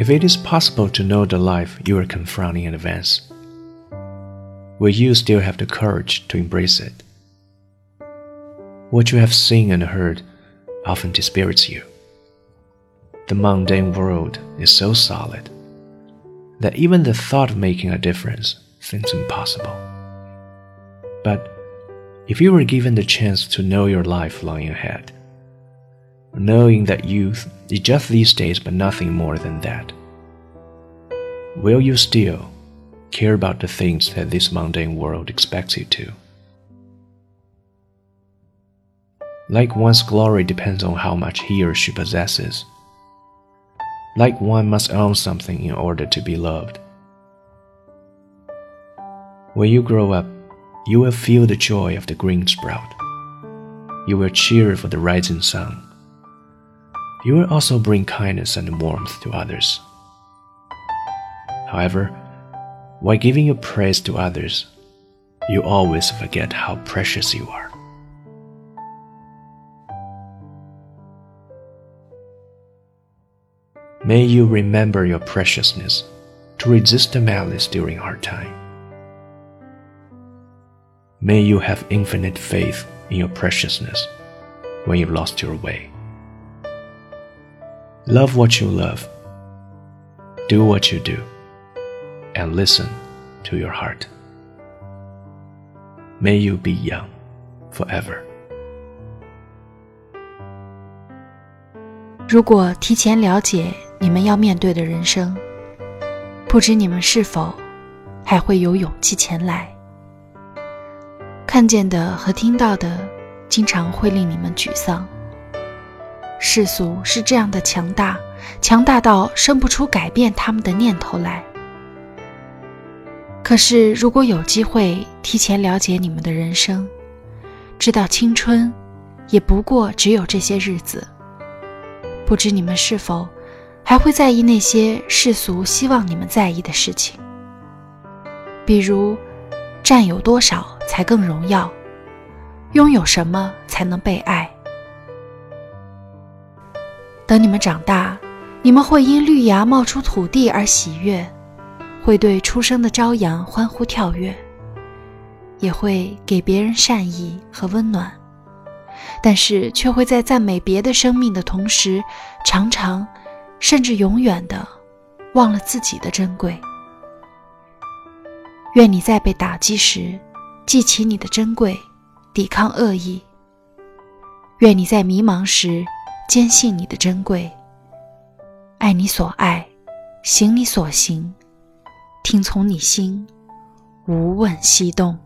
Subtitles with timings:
[0.00, 3.20] If it is possible to know the life you are confronting in advance,
[4.78, 7.02] will you still have the courage to embrace it?
[8.88, 10.22] What you have seen and heard
[10.86, 11.82] often dispirits you.
[13.28, 15.50] The mundane world is so solid
[16.60, 19.76] that even the thought of making a difference seems impossible.
[21.22, 21.46] But
[22.26, 25.12] if you were given the chance to know your life lying ahead,
[26.34, 29.92] knowing that youth is just these days but nothing more than that.
[31.56, 32.50] Will you still
[33.10, 36.12] care about the things that this mundane world expects you to?
[39.48, 42.64] Like one's glory depends on how much he or she possesses.
[44.16, 46.78] Like one must own something in order to be loved.
[49.54, 50.26] When you grow up,
[50.86, 52.94] you will feel the joy of the green sprout.
[54.06, 55.89] You will cheer for the rising sun
[57.24, 59.80] you will also bring kindness and warmth to others.
[61.68, 62.06] However,
[63.00, 64.66] while giving your praise to others,
[65.48, 67.70] you always forget how precious you are.
[74.04, 76.04] May you remember your preciousness
[76.58, 78.54] to resist the malice during hard time.
[81.20, 84.06] May you have infinite faith in your preciousness
[84.86, 85.90] when you lost your way.
[88.06, 89.06] Love what you love,
[90.48, 91.18] do what you do,
[92.34, 92.86] and listen
[93.44, 94.06] to your heart.
[96.18, 97.06] May you be young
[97.70, 98.22] forever.
[102.26, 105.36] 如果提前了解你们要面对的人生，
[106.48, 107.52] 不知你们是否
[108.24, 109.68] 还会有勇气前来？
[111.46, 112.98] 看见的和听到的，
[113.48, 115.06] 经常会令你们沮丧。
[116.42, 118.18] 世俗是这样的强大，
[118.62, 121.44] 强大到生不出改变他们的念头来。
[123.44, 126.88] 可是，如果有机会提前了解你们的人生，
[127.78, 128.72] 知道青春
[129.28, 131.06] 也不过只有这些日子，
[132.24, 133.28] 不知你们是否
[133.84, 137.20] 还会在意那些世俗希望你们在意的事情，
[138.64, 139.16] 比如
[139.82, 141.70] 占有多少才更荣耀，
[142.72, 144.48] 拥有什么才能被爱。
[147.30, 148.18] 等你们长大，
[148.60, 151.24] 你们会因绿芽冒出土地而喜悦，
[152.02, 154.36] 会对出生的朝阳欢呼跳跃，
[155.60, 158.12] 也会给别人善意和温暖，
[159.22, 162.02] 但是却会在赞美别的生命的同时，
[162.44, 163.06] 常常，
[163.60, 164.66] 甚至永远的
[165.34, 166.60] 忘了自己的珍贵。
[168.74, 170.18] 愿你在被打击时，
[170.66, 171.78] 记起你的珍贵，
[172.34, 173.22] 抵抗恶意。
[174.58, 175.86] 愿你在迷茫时。
[176.30, 177.50] 坚信你的珍贵，
[178.78, 179.66] 爱你所爱，
[180.22, 181.34] 行你所行，
[182.22, 183.26] 听从你心，
[184.06, 185.18] 无问西东。